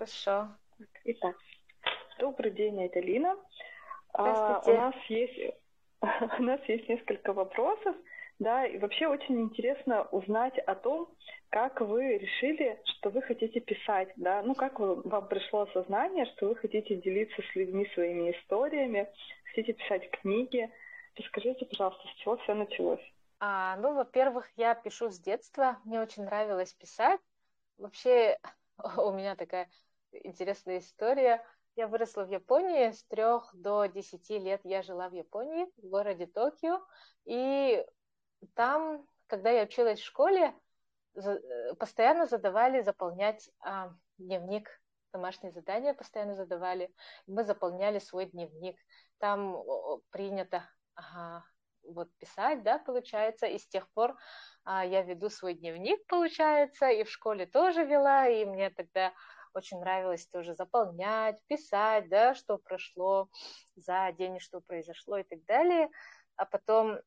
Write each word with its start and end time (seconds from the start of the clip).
Хорошо. 0.00 0.48
Итак, 1.04 1.36
добрый 2.18 2.52
день, 2.52 2.82
это 2.82 3.00
Лина. 3.00 3.36
А, 4.14 4.62
у 4.64 4.72
нас 4.72 4.94
есть 5.10 5.38
у 6.38 6.42
нас 6.42 6.58
есть 6.68 6.88
несколько 6.88 7.34
вопросов, 7.34 7.94
да, 8.38 8.64
и 8.64 8.78
вообще 8.78 9.08
очень 9.08 9.38
интересно 9.42 10.04
узнать 10.04 10.56
о 10.60 10.74
том, 10.74 11.14
как 11.50 11.82
вы 11.82 12.16
решили, 12.16 12.80
что 12.86 13.10
вы 13.10 13.20
хотите 13.20 13.60
писать, 13.60 14.10
да, 14.16 14.40
ну 14.42 14.54
как 14.54 14.80
вы, 14.80 15.02
вам 15.02 15.28
пришло 15.28 15.60
осознание, 15.68 16.24
что 16.34 16.48
вы 16.48 16.56
хотите 16.56 16.96
делиться 16.96 17.42
с 17.42 17.54
людьми 17.54 17.86
своими 17.92 18.30
историями, 18.30 19.06
хотите 19.50 19.74
писать 19.74 20.10
книги. 20.12 20.72
Расскажите, 21.14 21.66
пожалуйста, 21.66 22.08
с 22.08 22.22
чего 22.22 22.38
все 22.38 22.54
началось? 22.54 23.12
А, 23.38 23.76
ну, 23.76 23.94
во-первых, 23.94 24.48
я 24.56 24.74
пишу 24.74 25.10
с 25.10 25.18
детства, 25.18 25.76
мне 25.84 26.00
очень 26.00 26.24
нравилось 26.24 26.72
писать. 26.72 27.20
Вообще, 27.76 28.38
у 28.96 29.10
меня 29.12 29.36
такая 29.36 29.68
интересная 30.12 30.78
история. 30.78 31.44
Я 31.76 31.86
выросла 31.86 32.24
в 32.24 32.30
Японии, 32.30 32.90
с 32.90 33.04
трех 33.04 33.50
до 33.54 33.86
десяти 33.86 34.38
лет 34.38 34.60
я 34.64 34.82
жила 34.82 35.08
в 35.08 35.14
Японии, 35.14 35.66
в 35.76 35.88
городе 35.88 36.26
Токио, 36.26 36.80
и 37.24 37.84
там, 38.54 39.06
когда 39.26 39.50
я 39.50 39.62
училась 39.62 40.00
в 40.00 40.04
школе, 40.04 40.54
э, 41.14 41.74
постоянно 41.78 42.26
задавали 42.26 42.82
заполнять 42.82 43.50
а, 43.60 43.92
дневник, 44.18 44.68
домашние 45.12 45.52
задания 45.52 45.94
постоянно 45.94 46.34
задавали, 46.34 46.92
мы 47.26 47.44
заполняли 47.44 47.98
свой 47.98 48.26
дневник. 48.26 48.76
Там 49.18 49.62
принято 50.10 50.68
ага, 50.94 51.44
вот 51.82 52.08
писать, 52.18 52.62
да, 52.62 52.78
получается, 52.78 53.46
и 53.46 53.58
с 53.58 53.66
тех 53.66 53.90
пор 53.92 54.16
а, 54.64 54.84
я 54.84 55.02
веду 55.02 55.30
свой 55.30 55.54
дневник, 55.54 56.04
получается, 56.06 56.88
и 56.88 57.04
в 57.04 57.10
школе 57.10 57.46
тоже 57.46 57.84
вела, 57.84 58.28
и 58.28 58.44
мне 58.44 58.70
тогда 58.70 59.12
очень 59.54 59.80
нравилось 59.80 60.26
тоже 60.26 60.54
заполнять, 60.54 61.40
писать, 61.46 62.08
да, 62.08 62.34
что 62.34 62.58
прошло 62.58 63.28
за 63.76 64.12
день, 64.12 64.40
что 64.40 64.60
произошло 64.60 65.18
и 65.18 65.22
так 65.22 65.44
далее. 65.44 65.90
А 66.36 66.44
потом 66.44 66.98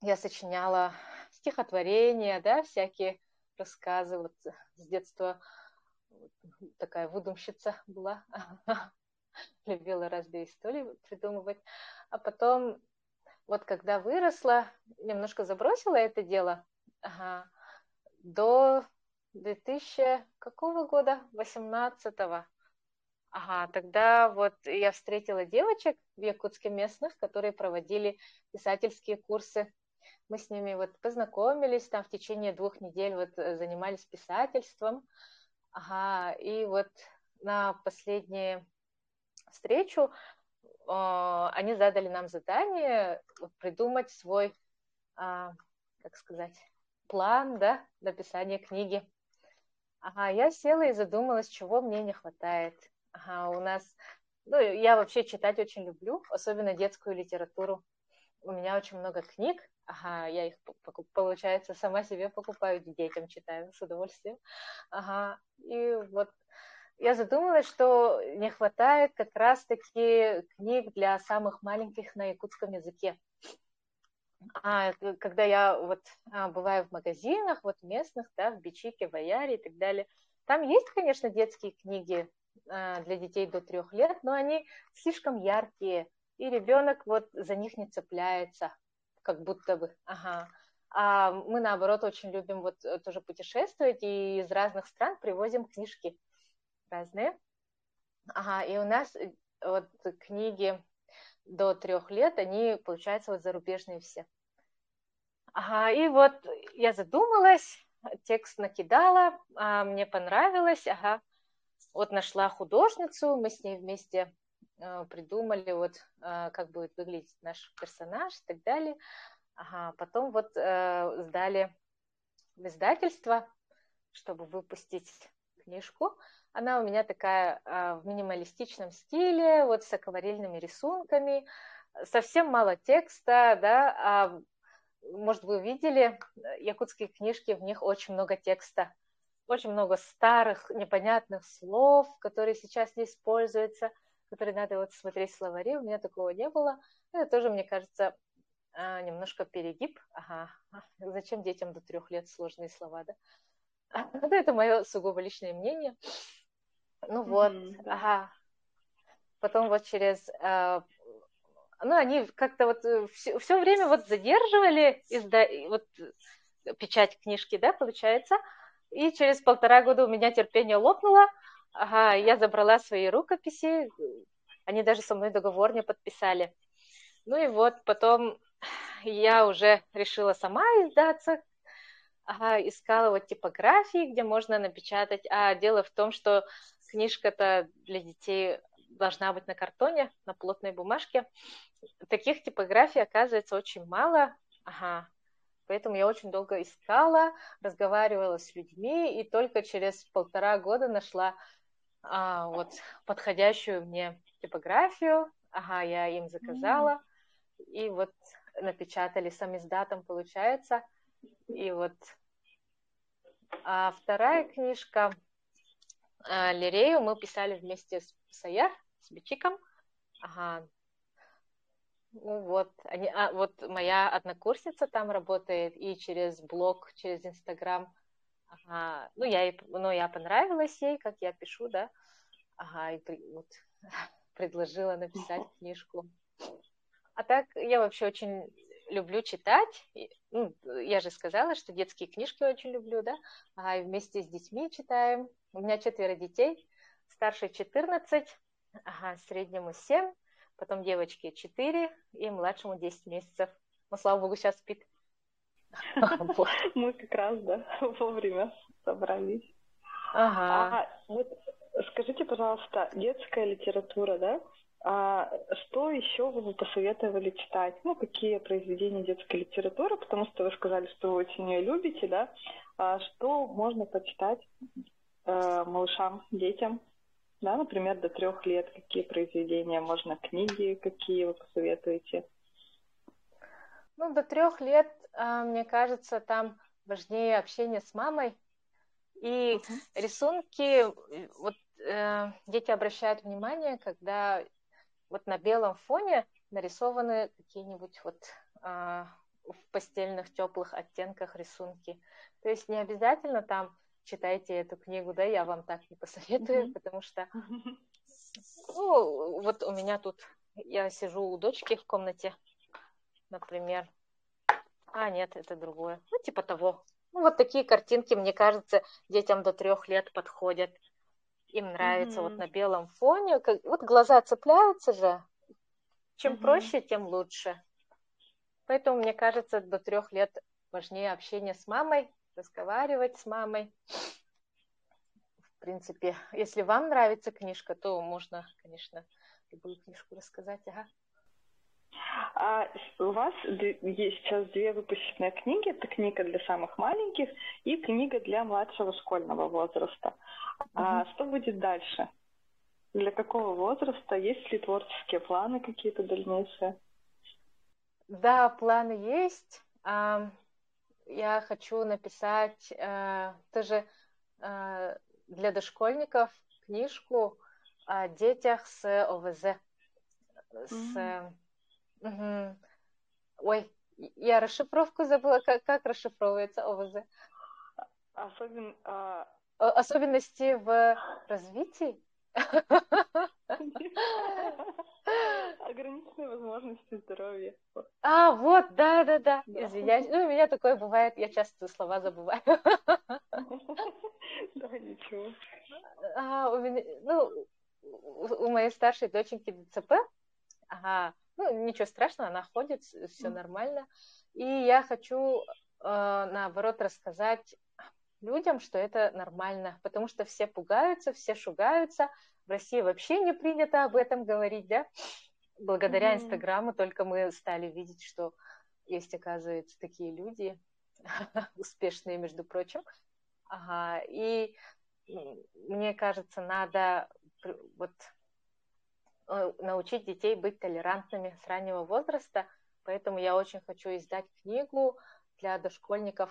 я 0.00 0.16
сочиняла 0.16 0.92
стихотворения, 1.30 2.40
да, 2.40 2.62
всякие 2.62 3.20
рассказы. 3.56 4.18
Вот 4.18 4.34
с 4.76 4.86
детства 4.86 5.40
такая 6.78 7.08
выдумщица 7.08 7.80
была. 7.86 8.24
Любила 9.66 10.08
разные 10.08 10.44
истории 10.44 10.84
придумывать. 11.08 11.62
А 12.10 12.18
потом, 12.18 12.82
вот 13.46 13.64
когда 13.64 14.00
выросла, 14.00 14.66
немножко 14.98 15.44
забросила 15.44 15.96
это 15.96 16.22
дело, 16.22 16.64
ага, 17.00 17.48
до 18.22 18.84
2000 19.34 20.26
какого 20.38 20.86
года? 20.86 21.20
18-го. 21.32 22.44
Ага, 23.30 23.72
тогда 23.72 24.28
вот 24.28 24.54
я 24.64 24.92
встретила 24.92 25.46
девочек 25.46 25.96
в 26.16 26.22
Якутске 26.22 26.68
местных, 26.68 27.16
которые 27.18 27.52
проводили 27.52 28.18
писательские 28.52 29.16
курсы. 29.16 29.72
Мы 30.28 30.38
с 30.38 30.50
ними 30.50 30.74
вот 30.74 30.90
познакомились, 31.00 31.88
там 31.88 32.04
в 32.04 32.10
течение 32.10 32.52
двух 32.52 32.80
недель 32.80 33.14
вот 33.14 33.30
э, 33.38 33.56
занимались 33.56 34.04
писательством. 34.04 35.06
Ага, 35.70 36.32
и 36.38 36.66
вот 36.66 36.88
на 37.40 37.74
последнюю 37.84 38.66
встречу 39.50 40.10
э, 40.62 40.68
они 40.86 41.74
задали 41.74 42.08
нам 42.08 42.28
задание 42.28 43.22
придумать 43.58 44.10
свой, 44.10 44.48
э, 44.48 44.52
как 45.16 46.16
сказать, 46.16 46.54
план, 47.06 47.58
да, 47.58 47.82
написания 48.00 48.58
книги. 48.58 49.06
Ага, 50.02 50.28
я 50.30 50.50
села 50.50 50.82
и 50.88 50.92
задумалась, 50.92 51.48
чего 51.48 51.80
мне 51.80 52.02
не 52.02 52.12
хватает. 52.12 52.74
Ага, 53.12 53.50
у 53.56 53.60
нас, 53.60 53.84
ну, 54.46 54.58
я 54.58 54.96
вообще 54.96 55.24
читать 55.24 55.58
очень 55.60 55.84
люблю, 55.86 56.22
особенно 56.30 56.74
детскую 56.74 57.14
литературу. 57.16 57.84
У 58.42 58.52
меня 58.52 58.76
очень 58.76 58.98
много 58.98 59.22
книг, 59.22 59.62
ага, 59.86 60.26
я 60.28 60.48
их, 60.48 60.56
получается, 61.14 61.74
сама 61.74 62.04
себе 62.04 62.30
покупаю, 62.30 62.82
детям 62.86 63.28
читаю 63.28 63.72
с 63.72 63.82
удовольствием. 63.82 64.38
Ага, 64.90 65.40
и 65.58 65.94
вот 66.10 66.30
я 66.98 67.14
задумалась, 67.14 67.66
что 67.68 68.20
не 68.36 68.50
хватает 68.50 69.12
как 69.14 69.30
раз-таки 69.34 70.42
книг 70.56 70.92
для 70.94 71.18
самых 71.20 71.62
маленьких 71.62 72.16
на 72.16 72.26
якутском 72.26 72.72
языке 72.72 73.18
а, 74.62 74.92
когда 75.18 75.44
я 75.44 75.78
вот 75.78 76.00
а, 76.30 76.48
бываю 76.48 76.86
в 76.86 76.92
магазинах, 76.92 77.60
вот 77.62 77.76
местных, 77.82 78.28
да, 78.36 78.50
в 78.50 78.60
Бичике, 78.60 79.08
в 79.08 79.14
Аяре 79.14 79.56
и 79.56 79.62
так 79.62 79.76
далее, 79.78 80.06
там 80.44 80.62
есть, 80.62 80.88
конечно, 80.90 81.30
детские 81.30 81.72
книги 81.72 82.28
а, 82.68 83.00
для 83.02 83.16
детей 83.16 83.46
до 83.46 83.60
трех 83.60 83.92
лет, 83.92 84.18
но 84.22 84.32
они 84.32 84.66
слишком 84.94 85.38
яркие, 85.38 86.08
и 86.38 86.50
ребенок 86.50 87.06
вот 87.06 87.28
за 87.32 87.56
них 87.56 87.76
не 87.76 87.86
цепляется, 87.86 88.74
как 89.22 89.42
будто 89.42 89.76
бы, 89.76 89.94
ага. 90.04 90.48
А 90.94 91.32
мы, 91.32 91.60
наоборот, 91.60 92.04
очень 92.04 92.30
любим 92.32 92.60
вот 92.60 92.84
э, 92.84 92.98
тоже 92.98 93.22
путешествовать, 93.22 94.02
и 94.02 94.40
из 94.40 94.50
разных 94.50 94.86
стран 94.86 95.16
привозим 95.20 95.64
книжки 95.64 96.18
разные. 96.90 97.38
Ага, 98.28 98.64
и 98.66 98.76
у 98.76 98.84
нас 98.84 99.16
э, 99.16 99.32
вот 99.64 99.88
книги 100.20 100.82
до 101.44 101.74
трех 101.74 102.10
лет, 102.10 102.38
они, 102.38 102.76
получается, 102.84 103.32
вот 103.32 103.42
зарубежные 103.42 104.00
все. 104.00 104.26
Ага, 105.52 105.90
и 105.90 106.08
вот 106.08 106.32
я 106.74 106.92
задумалась, 106.92 107.76
текст 108.24 108.58
накидала, 108.58 109.38
а 109.54 109.84
мне 109.84 110.06
понравилось, 110.06 110.86
ага. 110.86 111.20
Вот 111.92 112.10
нашла 112.10 112.48
художницу, 112.48 113.36
мы 113.36 113.50
с 113.50 113.62
ней 113.62 113.76
вместе 113.76 114.34
э, 114.80 115.04
придумали, 115.10 115.72
вот 115.72 115.92
э, 116.22 116.50
как 116.52 116.70
будет 116.70 116.96
выглядеть 116.96 117.36
наш 117.42 117.70
персонаж 117.78 118.34
и 118.34 118.42
так 118.46 118.62
далее. 118.62 118.96
Ага, 119.54 119.94
потом 119.98 120.30
вот 120.30 120.56
э, 120.56 121.22
сдали 121.24 121.76
в 122.56 122.66
издательство, 122.66 123.46
чтобы 124.12 124.46
выпустить 124.46 125.12
книжку. 125.64 126.16
Она 126.52 126.80
у 126.80 126.84
меня 126.84 127.04
такая 127.04 127.60
э, 127.64 127.94
в 127.96 128.06
минималистичном 128.06 128.90
стиле, 128.90 129.66
вот 129.66 129.84
с 129.84 129.92
акварельными 129.92 130.58
рисунками, 130.58 131.46
совсем 132.04 132.46
мало 132.46 132.76
текста, 132.76 133.58
да, 133.60 133.94
а 133.98 134.40
может, 135.10 135.42
вы 135.42 135.60
видели 135.60 136.18
э, 136.36 136.62
якутские 136.62 137.08
книжки, 137.08 137.52
в 137.52 137.62
них 137.62 137.82
очень 137.82 138.14
много 138.14 138.36
текста, 138.36 138.92
очень 139.46 139.70
много 139.72 139.96
старых, 139.96 140.70
непонятных 140.70 141.44
слов, 141.44 142.08
которые 142.20 142.54
сейчас 142.54 142.94
не 142.96 143.04
используются, 143.04 143.90
которые 144.30 144.54
надо 144.54 144.78
вот 144.78 144.92
смотреть 144.92 145.34
словари, 145.34 145.76
у 145.76 145.82
меня 145.82 145.98
такого 145.98 146.30
не 146.30 146.48
было. 146.48 146.78
Это 147.12 147.30
тоже, 147.30 147.50
мне 147.50 147.64
кажется, 147.64 148.16
а, 148.72 149.02
немножко 149.02 149.44
перегиб. 149.44 149.98
Ага, 150.12 150.50
зачем 150.98 151.42
детям 151.42 151.72
до 151.72 151.80
трех 151.80 152.10
лет 152.10 152.28
сложные 152.28 152.70
слова, 152.70 153.04
да? 153.04 153.14
Ну, 154.14 154.32
это 154.32 154.54
мое 154.54 154.84
сугубо 154.84 155.20
личное 155.20 155.52
мнение. 155.52 155.94
Ну 157.08 157.24
вот, 157.24 157.52
mm-hmm. 157.52 157.82
ага. 157.86 158.32
Потом 159.40 159.68
вот 159.68 159.82
через 159.82 160.30
а, 160.40 160.84
ну, 161.84 161.96
они 161.96 162.26
как-то 162.34 162.66
вот 162.66 162.80
все, 163.12 163.32
э, 163.32 163.38
все 163.38 163.60
время 163.60 163.88
вот 163.88 164.06
задерживали 164.06 165.02
изда... 165.08 165.46
вот, 165.68 165.84
печать 166.78 167.18
книжки, 167.20 167.56
да, 167.56 167.72
получается. 167.72 168.36
И 168.90 169.12
через 169.12 169.40
полтора 169.40 169.82
года 169.82 170.04
у 170.04 170.08
меня 170.08 170.30
терпение 170.30 170.76
лопнуло. 170.76 171.26
Ага, 171.72 172.14
я 172.14 172.36
забрала 172.36 172.78
свои 172.78 173.08
рукописи. 173.08 173.88
Они 174.64 174.82
даже 174.82 175.02
со 175.02 175.14
мной 175.14 175.30
договор 175.30 175.72
не 175.72 175.82
подписали. 175.82 176.54
Ну 177.24 177.36
и 177.36 177.48
вот 177.48 177.84
потом 177.84 178.38
я 179.02 179.46
уже 179.46 179.82
решила 179.92 180.34
сама 180.34 180.62
издаться. 180.86 181.42
Ага, 182.24 182.60
искала 182.68 183.10
вот 183.10 183.26
типографии, 183.26 184.12
где 184.12 184.22
можно 184.22 184.58
напечатать. 184.58 185.22
А 185.30 185.54
дело 185.54 185.82
в 185.82 185.90
том, 185.90 186.12
что 186.12 186.44
книжка-то 186.90 187.68
для 187.86 188.00
детей 188.00 188.58
должна 188.98 189.32
быть 189.32 189.46
на 189.46 189.54
картоне, 189.54 190.10
на 190.26 190.34
плотной 190.34 190.72
бумажке. 190.72 191.26
Таких 192.08 192.42
типографий 192.42 193.00
оказывается 193.00 193.56
очень 193.56 193.84
мало. 193.86 194.34
Ага. 194.64 195.08
Поэтому 195.66 195.96
я 195.96 196.06
очень 196.06 196.30
долго 196.30 196.60
искала, 196.60 197.32
разговаривала 197.60 198.38
с 198.38 198.54
людьми, 198.54 199.20
и 199.20 199.28
только 199.28 199.62
через 199.62 200.04
полтора 200.06 200.58
года 200.58 200.88
нашла 200.88 201.34
а, 202.02 202.48
вот 202.48 202.74
подходящую 203.06 203.86
мне 203.86 204.20
типографию. 204.40 205.30
Ага, 205.50 205.82
я 205.82 206.08
им 206.08 206.28
заказала. 206.28 207.00
Mm. 207.58 207.64
И 207.64 207.88
вот 207.88 208.12
напечатали 208.60 209.30
сам 209.30 209.56
издатом, 209.56 210.02
получается. 210.02 210.82
И 211.48 211.70
вот 211.70 211.94
а 213.64 213.92
вторая 213.92 214.48
книжка 214.48 215.14
а, 216.24 216.52
Лирею 216.52 217.00
мы 217.00 217.16
писали 217.16 217.58
вместе 217.58 218.00
с 218.00 218.14
Саяр, 218.30 218.72
с 219.02 219.10
Бичиком. 219.10 219.58
Ага. 220.20 220.66
Ну 222.12 222.40
вот, 222.40 222.72
они, 222.84 223.08
а, 223.08 223.32
вот 223.32 223.52
моя 223.68 224.08
однокурсница 224.10 224.86
там 224.86 225.10
работает, 225.10 225.76
и 225.76 225.96
через 225.96 226.40
блог, 226.40 226.92
через 226.94 227.24
Инстаграм 227.24 227.92
Ага. 228.52 229.10
Ну, 229.16 229.24
я, 229.24 229.42
ей, 229.42 229.58
ну, 229.68 229.90
я 229.90 230.08
понравилась 230.08 230.80
ей, 230.82 230.98
как 230.98 231.16
я 231.20 231.32
пишу, 231.32 231.68
да. 231.68 231.90
Ага, 232.56 232.92
и 232.92 232.98
при, 232.98 233.18
вот, 233.32 233.46
предложила 234.34 234.96
написать 234.96 235.42
книжку. 235.58 236.08
А 237.14 237.22
так, 237.24 237.46
я 237.54 237.80
вообще 237.80 238.06
очень 238.06 238.44
люблю 238.90 239.22
читать. 239.22 239.88
Ну, 240.30 240.54
я 240.80 241.00
же 241.00 241.10
сказала, 241.10 241.54
что 241.54 241.72
детские 241.72 242.08
книжки 242.08 242.42
очень 242.42 242.70
люблю, 242.72 243.02
да. 243.02 243.16
А 243.56 243.80
вместе 243.80 244.22
с 244.22 244.28
детьми 244.28 244.70
читаем. 244.70 245.28
У 245.52 245.60
меня 245.60 245.78
четверо 245.78 246.14
детей. 246.14 246.66
Старший 247.08 247.50
14, 247.50 248.26
ага, 248.84 249.16
среднему 249.28 249.72
7, 249.72 250.12
потом 250.56 250.82
девочке 250.82 251.32
4 251.32 251.90
и 252.14 252.30
младшему 252.30 252.78
10 252.78 253.06
месяцев. 253.06 253.50
Ну, 253.90 253.96
слава 253.96 254.20
богу, 254.20 254.36
сейчас 254.36 254.56
спит. 254.58 254.86
Мы 256.74 256.92
как 256.92 257.14
раз, 257.14 257.40
да, 257.40 257.64
вовремя 257.98 258.52
собрались. 258.84 259.44
Ага. 260.14 260.78
А, 260.78 260.88
вот 261.08 261.28
скажите, 261.90 262.24
пожалуйста, 262.24 262.90
детская 262.94 263.46
литература, 263.46 264.18
да? 264.18 264.40
А 264.84 265.30
что 265.54 265.90
еще 265.90 266.30
вы 266.30 266.42
бы 266.42 266.54
посоветовали 266.54 267.30
читать? 267.30 267.74
Ну, 267.84 267.94
какие 267.94 268.38
произведения 268.38 269.04
детской 269.04 269.40
литературы, 269.40 269.96
потому 269.96 270.26
что 270.26 270.44
вы 270.44 270.50
сказали, 270.52 270.86
что 270.98 271.12
вы 271.12 271.18
очень 271.18 271.48
ее 271.50 271.60
любите, 271.60 272.08
да? 272.08 272.32
А 272.78 272.98
что 272.98 273.46
можно 273.46 273.84
почитать 273.84 274.40
э, 275.24 275.64
малышам, 275.66 276.26
детям? 276.32 276.80
Да, 277.42 277.56
например, 277.56 277.98
до 278.00 278.08
трех 278.08 278.46
лет 278.46 278.70
какие 278.70 279.02
произведения 279.02 279.80
можно, 279.80 280.16
книги 280.16 280.78
какие 280.80 281.24
вы 281.24 281.34
посоветуете? 281.34 282.24
Ну, 283.96 284.14
до 284.14 284.22
трех 284.22 284.60
лет, 284.60 284.88
а, 285.12 285.42
мне 285.42 285.64
кажется, 285.64 286.20
там 286.20 286.56
важнее 286.86 287.38
общение 287.38 287.80
с 287.80 287.94
мамой. 287.94 288.38
И 289.16 289.56
uh-huh. 289.56 290.02
рисунки, 290.02 290.84
вот 291.38 291.54
э, 291.84 292.32
дети 292.46 292.70
обращают 292.70 293.22
внимание, 293.22 293.78
когда 293.78 294.44
вот 295.10 295.26
на 295.26 295.36
белом 295.36 295.76
фоне 295.86 296.26
нарисованы 296.50 297.28
какие-нибудь 297.36 298.00
вот 298.04 298.18
э, 298.62 299.04
в 299.44 299.70
постельных 299.72 300.32
теплых 300.32 300.74
оттенках 300.74 301.34
рисунки. 301.34 302.00
То 302.42 302.48
есть 302.48 302.68
не 302.68 302.76
обязательно 302.76 303.42
там 303.42 303.76
читайте 304.04 304.54
эту 304.54 304.76
книгу, 304.76 305.12
да, 305.12 305.24
я 305.24 305.44
вам 305.44 305.62
так 305.62 305.88
не 305.90 305.96
посоветую, 305.96 306.66
uh-huh. 306.66 306.72
потому 306.72 307.02
что, 307.02 307.28
ну, 308.68 309.40
вот 309.40 309.62
у 309.62 309.72
меня 309.72 309.98
тут, 309.98 310.20
я 310.54 310.90
сижу 310.90 311.22
у 311.22 311.38
дочки 311.38 311.76
в 311.76 311.84
комнате, 311.84 312.34
например. 313.30 313.88
А, 314.92 315.10
нет, 315.10 315.36
это 315.36 315.56
другое. 315.56 316.00
Ну, 316.10 316.18
типа 316.22 316.42
того. 316.42 316.84
Ну, 317.12 317.20
вот 317.20 317.36
такие 317.36 317.64
картинки, 317.64 318.14
мне 318.14 318.32
кажется, 318.32 318.82
детям 319.08 319.42
до 319.42 319.52
трех 319.52 319.88
лет 319.88 320.12
подходят. 320.12 320.70
Им 321.48 321.72
нравится 321.72 322.20
mm-hmm. 322.20 322.22
вот 322.22 322.38
на 322.38 322.46
белом 322.46 322.88
фоне. 322.88 323.40
Как, 323.40 323.62
вот 323.64 323.82
глаза 323.82 324.20
цепляются 324.22 324.92
же. 324.92 325.22
Чем 326.16 326.34
mm-hmm. 326.34 326.40
проще, 326.40 326.80
тем 326.80 327.06
лучше. 327.06 327.62
Поэтому, 328.66 328.98
мне 328.98 329.12
кажется, 329.12 329.60
до 329.60 329.78
трех 329.78 330.12
лет 330.12 330.36
важнее 330.70 331.12
общение 331.12 331.54
с 331.54 331.66
мамой, 331.66 332.10
разговаривать 332.36 333.18
с 333.18 333.26
мамой. 333.26 333.72
В 335.38 335.58
принципе, 335.60 336.16
если 336.32 336.62
вам 336.62 336.88
нравится 336.88 337.30
книжка, 337.30 337.74
то 337.74 338.00
можно, 338.00 338.46
конечно, 338.62 339.04
любую 339.52 339.76
книжку 339.82 340.16
рассказать. 340.16 340.60
Ага. 340.66 340.86
А 342.34 342.68
у 342.98 343.12
вас 343.12 343.34
есть 343.44 344.16
сейчас 344.24 344.48
две 344.48 344.72
выпущенные 344.72 345.30
книги. 345.30 345.70
Это 345.70 345.86
книга 345.86 346.24
для 346.24 346.40
самых 346.46 346.76
маленьких 346.78 347.28
и 347.64 347.76
книга 347.76 348.20
для 348.20 348.44
младшего 348.44 348.92
школьного 348.92 349.48
возраста. 349.48 350.14
Mm-hmm. 350.58 350.68
А 350.74 351.06
что 351.14 351.24
будет 351.24 351.58
дальше? 351.58 352.08
Для 352.94 353.10
какого 353.10 353.54
возраста? 353.54 354.16
Есть 354.16 354.50
ли 354.50 354.58
творческие 354.58 355.20
планы 355.20 355.60
какие-то 355.60 356.02
дальнейшие? 356.02 356.78
Да, 358.08 358.48
планы 358.48 358.92
есть. 358.92 359.62
Я 361.14 361.40
хочу 361.42 361.84
написать 361.84 362.72
э, 362.72 363.32
тоже 363.52 363.86
э, 364.40 364.96
для 365.28 365.52
дошкольников 365.52 366.30
книжку 366.66 367.38
о 367.86 368.08
детях 368.08 368.66
с 368.66 369.04
ОВЗ, 369.08 369.56
с 370.52 370.96
mm-hmm 370.96 371.32
Угу. 372.02 372.56
Ой, 373.38 373.72
я 374.16 374.40
расшифровку 374.40 375.04
забыла, 375.04 375.40
как, 375.40 375.64
как 375.64 375.84
расшифровывается 375.86 376.64
ОВЗ. 376.64 376.96
Особен, 378.14 378.76
а... 378.84 379.28
Особенности 379.58 380.54
в 380.54 380.98
развитии? 381.28 382.00
Ограниченные 385.60 386.28
возможности 386.28 386.96
здоровья. 386.96 387.54
А, 388.02 388.32
вот, 388.32 388.74
да, 388.74 389.04
да, 389.04 389.18
да. 389.18 389.42
Извиняюсь. 389.46 390.08
Ну, 390.08 390.24
у 390.24 390.28
меня 390.28 390.46
такое 390.46 390.76
бывает, 390.76 391.14
я 391.16 391.28
часто 391.28 391.68
слова 391.68 392.00
забываю. 392.00 392.42
Да, 394.54 394.68
ничего. 394.78 395.32
А, 396.16 396.50
у 396.50 396.58
меня, 396.58 396.82
ну, 397.02 397.30
у 397.82 398.48
моей 398.48 398.70
старшей 398.70 399.08
доченьки 399.08 399.50
ДЦП, 399.50 399.92
ага, 400.68 401.14
ну, 401.36 401.66
ничего 401.66 401.86
страшного, 401.86 402.30
она 402.30 402.42
ходит, 402.42 402.82
все 402.82 403.28
нормально. 403.28 403.86
И 404.34 404.44
я 404.44 404.82
хочу, 404.82 405.40
э, 405.40 405.48
наоборот, 405.82 406.80
рассказать 406.80 407.56
людям, 408.22 408.60
что 408.60 408.78
это 408.78 409.10
нормально, 409.14 409.78
потому 409.82 410.08
что 410.08 410.24
все 410.24 410.46
пугаются, 410.46 411.12
все 411.12 411.34
шугаются. 411.34 412.08
В 412.46 412.50
России 412.50 412.80
вообще 412.80 413.20
не 413.20 413.34
принято 413.34 413.84
об 413.84 413.96
этом 413.96 414.24
говорить, 414.24 414.66
да? 414.66 414.86
Благодаря 415.60 416.14
Инстаграму 416.16 416.72
только 416.72 417.04
мы 417.04 417.30
стали 417.30 417.66
видеть, 417.70 418.02
что 418.02 418.32
есть, 418.86 419.14
оказывается, 419.14 419.78
такие 419.78 420.14
люди, 420.14 420.58
успешные, 421.56 422.18
между 422.18 422.42
прочим. 422.42 422.82
Ага, 423.44 424.02
и 424.08 424.56
мне 425.68 425.94
кажется, 425.94 426.40
надо 426.40 427.08
вот 427.76 427.92
Э, 429.28 429.52
научить 429.60 430.04
детей 430.04 430.34
быть 430.34 430.58
толерантными 430.58 431.38
с 431.42 431.48
раннего 431.48 431.84
возраста, 431.84 432.46
поэтому 432.84 433.18
я 433.18 433.36
очень 433.36 433.60
хочу 433.60 433.88
издать 433.96 434.26
книгу 434.42 434.98
для 435.38 435.58
дошкольников. 435.58 436.30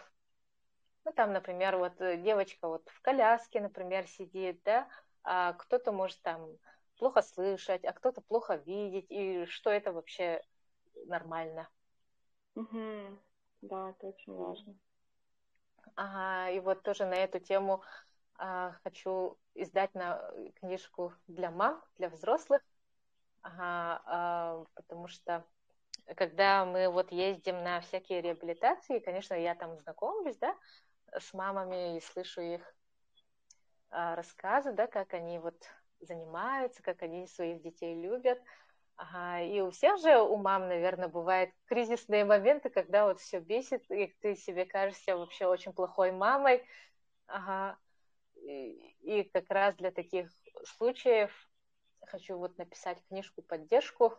Ну, 1.06 1.12
там, 1.14 1.34
например, 1.34 1.78
вот 1.78 2.00
э, 2.00 2.18
девочка 2.18 2.68
вот 2.68 2.88
в 2.90 3.02
коляске, 3.02 3.60
например, 3.62 4.08
сидит, 4.08 4.62
да, 4.64 4.88
а 5.24 5.54
кто-то 5.54 5.92
может 5.92 6.22
там 6.22 6.48
плохо 6.98 7.22
слышать, 7.22 7.84
а 7.86 7.94
кто-то 7.94 8.22
плохо 8.22 8.56
видеть, 8.56 9.08
и 9.10 9.46
что 9.46 9.72
это 9.72 9.94
вообще 9.94 10.44
нормально. 11.08 11.68
Угу. 12.56 13.20
Да, 13.62 13.90
это 13.90 14.08
очень 14.08 14.34
важно. 14.34 14.76
Ага, 15.96 16.52
и 16.52 16.60
вот 16.60 16.84
тоже 16.84 17.06
на 17.06 17.16
эту 17.16 17.40
тему 17.40 17.84
а, 18.36 18.74
хочу 18.84 19.38
издать 19.56 19.94
на 19.94 20.32
книжку 20.60 21.14
для 21.28 21.52
мам, 21.52 21.84
для 21.98 22.10
взрослых, 22.10 22.62
Ага, 23.42 24.02
а, 24.06 24.66
потому 24.76 25.08
что 25.08 25.44
когда 26.16 26.66
мы 26.66 26.90
вот 26.90 27.12
ездим 27.12 27.64
на 27.64 27.82
всякие 27.82 28.22
реабилитации, 28.22 29.00
конечно, 29.00 29.34
я 29.34 29.56
там 29.56 29.78
знакомлюсь, 29.80 30.38
да, 30.38 30.56
с 31.20 31.34
мамами 31.34 31.98
и 31.98 32.02
слышу 32.02 32.42
их 32.42 32.76
а, 33.90 34.16
рассказы, 34.16 34.72
да, 34.72 34.88
как 34.88 35.14
они 35.14 35.40
вот 35.40 35.56
занимаются, 36.00 36.82
как 36.82 37.02
они 37.02 37.28
своих 37.28 37.62
детей 37.62 37.96
любят. 38.02 38.40
Ага, 38.96 39.42
и 39.42 39.60
у 39.62 39.72
всех 39.72 40.00
же 40.00 40.22
у 40.22 40.38
мам, 40.38 40.68
наверное, 40.68 41.08
бывают 41.08 41.52
кризисные 41.66 42.24
моменты, 42.24 42.70
когда 42.70 43.06
вот 43.06 43.20
все 43.20 43.40
бесит, 43.40 43.90
и 43.90 44.08
ты 44.22 44.36
себе 44.36 44.66
кажешься 44.66 45.18
вообще 45.18 45.48
очень 45.48 45.74
плохой 45.74 46.12
мамой. 46.12 46.64
Ага. 47.28 47.78
И, 48.36 48.96
и 49.02 49.24
как 49.24 49.50
раз 49.50 49.76
для 49.76 49.92
таких 49.92 50.30
случаев 50.78 51.32
хочу 52.08 52.38
вот 52.38 52.58
написать 52.58 53.04
книжку 53.08 53.42
поддержку, 53.42 54.18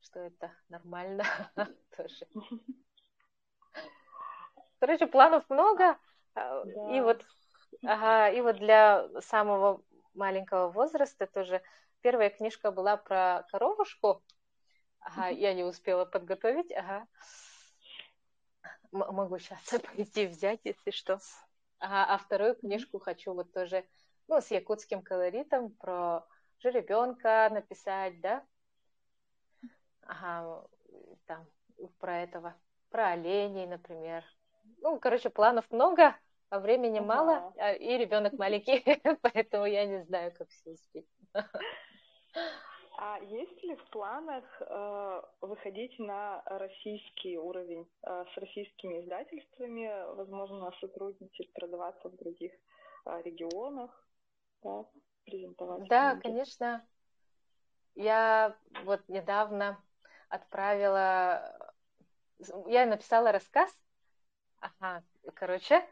что 0.00 0.20
это 0.20 0.52
нормально 0.68 1.24
тоже. 1.96 2.26
Короче, 4.82 5.06
планов 5.06 5.48
много. 5.48 5.96
А, 6.34 6.64
да. 6.64 6.96
И 6.96 7.00
вот, 7.02 7.24
ага, 7.84 8.30
и 8.30 8.40
вот 8.40 8.56
для 8.56 9.08
самого 9.20 9.80
маленького 10.12 10.72
возраста 10.72 11.28
тоже 11.28 11.62
первая 12.00 12.30
книжка 12.30 12.72
была 12.72 12.96
про 12.96 13.46
коровушку. 13.52 14.24
Ага, 14.98 15.28
я 15.28 15.54
не 15.54 15.62
успела 15.62 16.04
подготовить. 16.04 16.72
Ага. 16.72 17.06
М- 18.92 19.14
могу 19.14 19.38
сейчас 19.38 19.60
пойти 19.96 20.26
взять, 20.26 20.58
если 20.64 20.90
что. 20.90 21.20
Ага, 21.78 22.14
а 22.14 22.18
вторую 22.18 22.56
книжку 22.56 22.98
хочу 22.98 23.34
вот 23.34 23.52
тоже, 23.52 23.84
ну, 24.26 24.40
с 24.40 24.50
якутским 24.50 25.00
колоритом 25.02 25.70
про 25.76 26.26
жеребенка 26.58 27.48
написать, 27.52 28.20
да? 28.20 28.44
Ага, 30.08 30.66
там, 31.26 31.46
про 32.00 32.22
этого, 32.22 32.56
про 32.90 33.12
оленей, 33.12 33.66
например. 33.66 34.24
Ну, 34.82 34.98
короче, 34.98 35.30
планов 35.30 35.70
много, 35.70 36.16
а 36.50 36.58
времени 36.58 36.98
ага. 36.98 37.06
мало, 37.06 37.54
а, 37.56 37.72
и 37.72 37.96
ребенок 37.96 38.32
маленький, 38.34 38.84
поэтому 39.22 39.64
я 39.64 39.86
не 39.86 40.02
знаю, 40.02 40.32
как 40.36 40.48
все 40.50 40.70
успеть. 40.70 41.06
А 42.98 43.18
есть 43.20 43.62
ли 43.62 43.74
в 43.76 43.84
планах 43.90 44.44
э, 44.60 45.22
выходить 45.40 45.98
на 45.98 46.42
российский 46.46 47.38
уровень 47.38 47.88
э, 48.02 48.24
с 48.32 48.38
российскими 48.38 49.00
издательствами, 49.00 50.14
возможно, 50.14 50.70
сотрудничать, 50.80 51.52
продаваться 51.52 52.08
в 52.08 52.16
других 52.16 52.52
э, 53.06 53.22
регионах, 53.22 53.90
да, 54.62 54.84
презентовать? 55.24 55.88
Да, 55.88 56.12
книги? 56.12 56.22
конечно. 56.22 56.86
Я 57.94 58.56
вот 58.84 59.00
недавно 59.08 59.82
отправила, 60.28 61.72
я 62.66 62.86
написала 62.86 63.32
рассказ, 63.32 63.70
ага, 64.62 65.02
короче, 65.34 65.86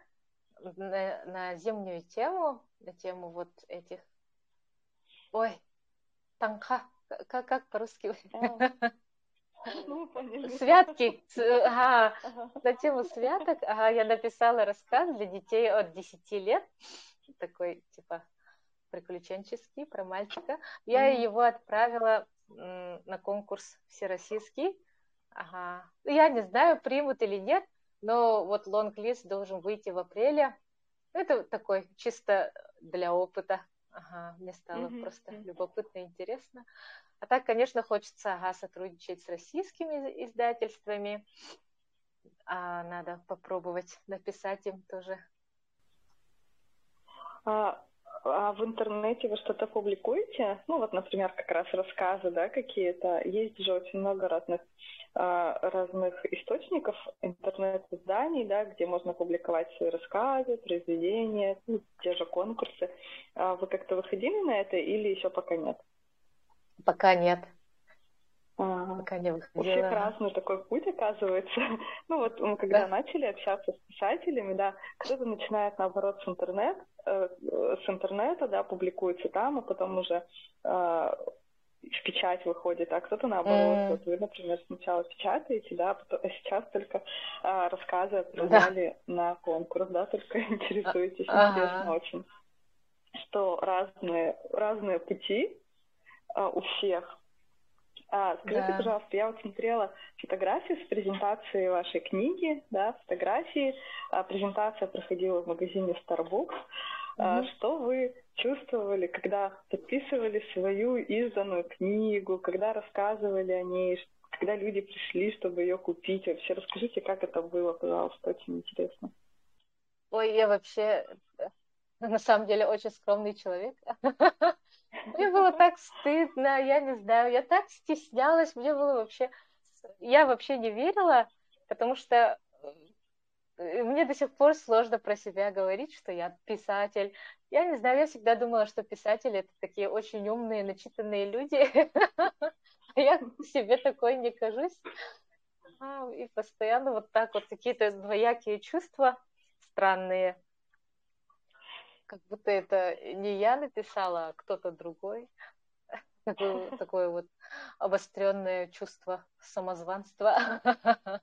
на, 0.61 1.25
на 1.25 1.57
зимнюю 1.57 2.03
тему, 2.03 2.63
на 2.81 2.93
тему 2.93 3.31
вот 3.31 3.51
этих, 3.69 4.01
ой, 5.33 5.61
танха, 6.39 6.83
как, 7.29 7.47
как 7.47 7.67
по-русски? 7.69 8.15
Ну, 9.87 10.11
Святки. 10.57 11.23
Ага. 11.37 12.17
На 12.65 12.73
тему 12.73 13.05
святок 13.05 13.59
ага, 13.65 13.91
я 13.91 14.07
написала 14.07 14.65
рассказ 14.65 15.15
для 15.17 15.27
детей 15.27 15.71
от 15.71 15.93
10 15.93 16.33
лет. 16.33 16.65
Такой, 17.39 17.85
типа, 17.91 18.25
приключенческий 18.89 19.85
про 19.85 20.05
мальчика. 20.05 20.59
Я 20.87 21.13
mm-hmm. 21.13 21.23
его 21.23 21.41
отправила 21.41 22.27
на 22.49 23.19
конкурс 23.23 23.79
всероссийский. 23.89 24.79
Ага. 25.31 25.85
Я 26.05 26.31
не 26.31 26.41
знаю, 26.41 26.81
примут 26.81 27.21
или 27.23 27.37
нет, 27.37 27.65
но 28.03 28.45
вот 28.45 28.67
лонг-лист 28.67 29.27
должен 29.27 29.61
выйти 29.61 29.91
в 29.91 29.99
апреле. 29.99 30.57
Это 31.13 31.43
такой 31.43 31.89
чисто 31.97 32.53
для 32.81 33.13
опыта. 33.13 33.61
Ага, 33.91 34.37
мне 34.39 34.53
стало 34.53 34.89
mm-hmm. 34.89 35.03
просто 35.03 35.33
любопытно 35.33 35.99
и 35.99 36.03
интересно. 36.03 36.65
А 37.19 37.27
так, 37.27 37.45
конечно, 37.45 37.83
хочется 37.83 38.35
ага, 38.35 38.55
сотрудничать 38.55 39.23
с 39.23 39.29
российскими 39.29 40.25
издательствами. 40.25 41.27
А, 42.47 42.83
надо 42.85 43.23
попробовать 43.27 44.01
написать 44.07 44.67
им 44.67 44.83
тоже. 44.83 45.19
А, 47.45 47.85
а 48.25 48.53
в 48.53 48.65
интернете 48.65 49.29
вы 49.29 49.37
что-то 49.39 49.67
публикуете? 49.67 50.63
Ну 50.69 50.79
вот, 50.79 50.93
например, 50.93 51.33
как 51.33 51.49
раз 51.51 51.67
рассказы, 51.73 52.31
да, 52.31 52.49
какие-то. 52.49 53.23
Есть 53.25 53.59
же 53.59 53.73
очень 53.73 53.99
много 53.99 54.29
разных 54.29 54.61
а, 55.15 55.59
разных 55.63 56.25
источников, 56.33 56.95
интернет-изданий, 57.21 58.45
да, 58.45 58.65
где 58.65 58.87
можно 58.87 59.13
публиковать 59.13 59.69
свои 59.77 59.91
рассказы, 59.91 60.57
произведения, 60.59 61.59
ну, 61.67 61.81
те 62.03 62.15
же 62.15 62.25
конкурсы. 62.27 62.91
А 63.35 63.57
вы 63.57 63.67
как-то 63.67 63.97
выходили 63.97 64.41
на 64.45 64.61
это 64.61 64.77
или 64.77 65.09
еще 65.09 65.29
пока 65.29 65.57
нет? 65.57 65.77
Пока 66.85 67.17
нет. 67.17 67.41
Ага. 68.57 68.97
Пока 68.97 69.19
не 69.19 69.33
выходила. 69.33 69.61
У 69.61 69.63
всех 69.63 69.91
разный 69.91 70.31
такой 70.33 70.65
путь, 70.65 70.87
оказывается. 70.87 71.61
ну 72.09 72.19
вот 72.19 72.39
мы 72.41 72.57
когда 72.57 72.83
да. 72.83 72.89
начали 72.89 73.25
общаться 73.25 73.73
с 73.73 73.79
писателями, 73.89 74.55
да, 74.55 74.75
кто-то 74.99 75.25
начинает 75.25 75.79
наоборот 75.79 76.21
с 76.23 76.29
интернет, 76.29 76.77
э, 76.77 76.83
с 77.05 77.89
интернета, 77.89 78.49
да, 78.49 78.63
публикуется 78.63 79.29
там, 79.29 79.59
а 79.59 79.63
потом 79.63 79.99
уже 79.99 80.25
э, 80.65 81.11
в 81.83 82.03
печать 82.05 82.45
выходит, 82.45 82.93
а 82.93 83.01
кто-то 83.01 83.27
наоборот. 83.27 83.79
Mm. 83.79 83.89
Вот 83.89 84.07
вы, 84.07 84.17
например, 84.19 84.59
сначала 84.67 85.05
печатаете, 85.05 85.75
да, 85.77 85.91
а, 85.91 85.95
потом, 85.95 86.21
а 86.23 86.29
сейчас 86.29 86.65
только 86.73 87.03
а, 87.43 87.69
рассказы 87.69 88.17
отправляли 88.17 88.97
да. 89.07 89.15
на 89.15 89.35
конкурс, 89.37 89.89
да, 89.89 90.07
только 90.07 90.41
интересуетесь. 90.41 91.27
А, 91.29 91.51
Интересно 91.51 91.81
ага. 91.83 91.93
очень, 91.93 92.25
что 93.25 93.59
разные, 93.61 94.37
разные 94.53 94.99
пути 94.99 95.57
а, 96.35 96.49
у 96.49 96.61
всех. 96.61 97.20
А, 98.13 98.37
скажите, 98.39 98.67
да. 98.67 98.77
пожалуйста, 98.77 99.17
я 99.17 99.27
вот 99.29 99.41
смотрела 99.41 99.95
фотографии 100.19 100.85
с 100.85 100.89
презентации 100.89 101.69
вашей 101.69 102.01
книги, 102.01 102.63
да, 102.71 102.93
фотографии. 103.05 103.75
А, 104.11 104.25
презентация 104.25 104.89
проходила 104.89 105.43
в 105.43 105.47
магазине 105.47 105.95
Starbucks. 106.07 106.55
Mm-hmm. 107.19 107.47
Что 107.57 107.79
вы 107.79 108.15
чувствовали, 108.35 109.07
когда 109.07 109.53
подписывали 109.69 110.43
свою 110.55 110.97
изданную 110.97 111.65
книгу, 111.65 112.39
когда 112.39 112.73
рассказывали 112.73 113.53
о 113.53 113.63
ней, 113.63 114.05
когда 114.31 114.57
люди 114.57 114.81
пришли, 114.81 115.33
чтобы 115.33 115.63
ее 115.63 115.79
купить? 115.79 116.27
Вообще 116.27 116.55
расскажите, 116.55 117.01
как 117.01 117.23
это 117.23 117.43
было, 117.43 117.75
пожалуйста, 117.75 118.31
очень 118.31 118.59
интересно. 118.59 119.11
Ой, 120.11 120.35
я 120.35 120.49
вообще 120.49 121.07
на 122.01 122.19
самом 122.19 122.47
деле 122.47 122.67
очень 122.67 122.91
скромный 122.91 123.35
человек. 123.35 123.77
Было 125.51 125.59
так 125.59 125.79
стыдно, 125.79 126.63
я 126.63 126.81
не 126.81 126.95
знаю, 126.97 127.33
я 127.33 127.43
так 127.43 127.69
стеснялась, 127.69 128.55
мне 128.55 128.73
было 128.73 128.95
вообще... 128.95 129.31
Я 129.99 130.27
вообще 130.27 130.59
не 130.59 130.71
верила, 130.71 131.29
потому 131.69 131.97
что 131.97 132.39
мне 133.59 134.05
до 134.05 134.15
сих 134.15 134.35
пор 134.37 134.55
сложно 134.55 134.99
про 134.99 135.17
себя 135.17 135.51
говорить, 135.51 135.95
что 135.95 136.13
я 136.13 136.37
писатель. 136.45 137.15
Я 137.51 137.65
не 137.65 137.77
знаю, 137.79 137.99
я 137.99 138.07
всегда 138.07 138.37
думала, 138.37 138.67
что 138.67 138.83
писатели 138.83 139.41
это 139.41 139.53
такие 139.61 139.89
очень 139.89 140.29
умные, 140.29 140.65
начитанные 140.65 141.31
люди. 141.31 141.57
А 142.97 143.01
я 143.01 143.21
себе 143.45 143.77
такой 143.77 144.17
не 144.17 144.33
кажусь. 144.33 144.77
А, 145.79 146.11
и 146.13 146.27
постоянно 146.35 146.91
вот 146.91 147.13
так 147.13 147.33
вот 147.35 147.47
какие-то 147.47 147.93
двоякие 147.93 148.59
чувства 148.59 149.17
странные. 149.61 150.37
Как 152.11 152.19
будто 152.29 152.51
это 152.51 152.97
не 153.15 153.39
я 153.39 153.57
написала, 153.57 154.29
а 154.29 154.33
кто-то 154.33 154.73
другой. 154.73 155.29
Такое, 156.25 156.71
такое 156.77 157.09
вот 157.09 157.27
обостренное 157.79 158.67
чувство 158.67 159.25
самозванства. 159.41 160.61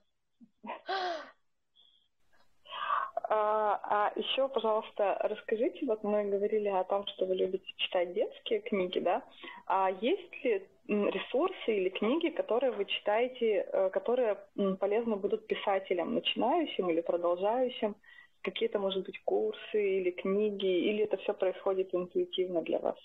А, 3.30 3.78
а 3.82 4.12
еще, 4.16 4.48
пожалуйста, 4.48 5.18
расскажите, 5.20 5.84
вот 5.84 6.02
мы 6.02 6.24
говорили 6.24 6.68
о 6.68 6.84
том, 6.84 7.06
что 7.08 7.26
вы 7.26 7.34
любите 7.34 7.70
читать 7.76 8.14
детские 8.14 8.60
книги, 8.60 9.00
да? 9.00 9.22
А 9.66 9.90
есть 10.00 10.44
ли 10.44 10.66
ресурсы 10.86 11.76
или 11.76 11.90
книги, 11.90 12.30
которые 12.30 12.72
вы 12.72 12.86
читаете, 12.86 13.68
э, 13.70 13.90
которые 13.90 14.38
полезны 14.80 15.16
будут 15.16 15.46
писателям, 15.46 16.14
начинающим 16.14 16.88
или 16.88 17.02
продолжающим? 17.02 17.96
Какие-то, 18.42 18.78
может 18.78 19.04
быть, 19.04 19.22
курсы 19.24 19.98
или 19.98 20.10
книги, 20.10 20.66
или 20.66 21.04
это 21.04 21.16
все 21.18 21.34
происходит 21.34 21.94
интуитивно 21.94 22.62
для 22.62 22.78
вас? 22.78 22.98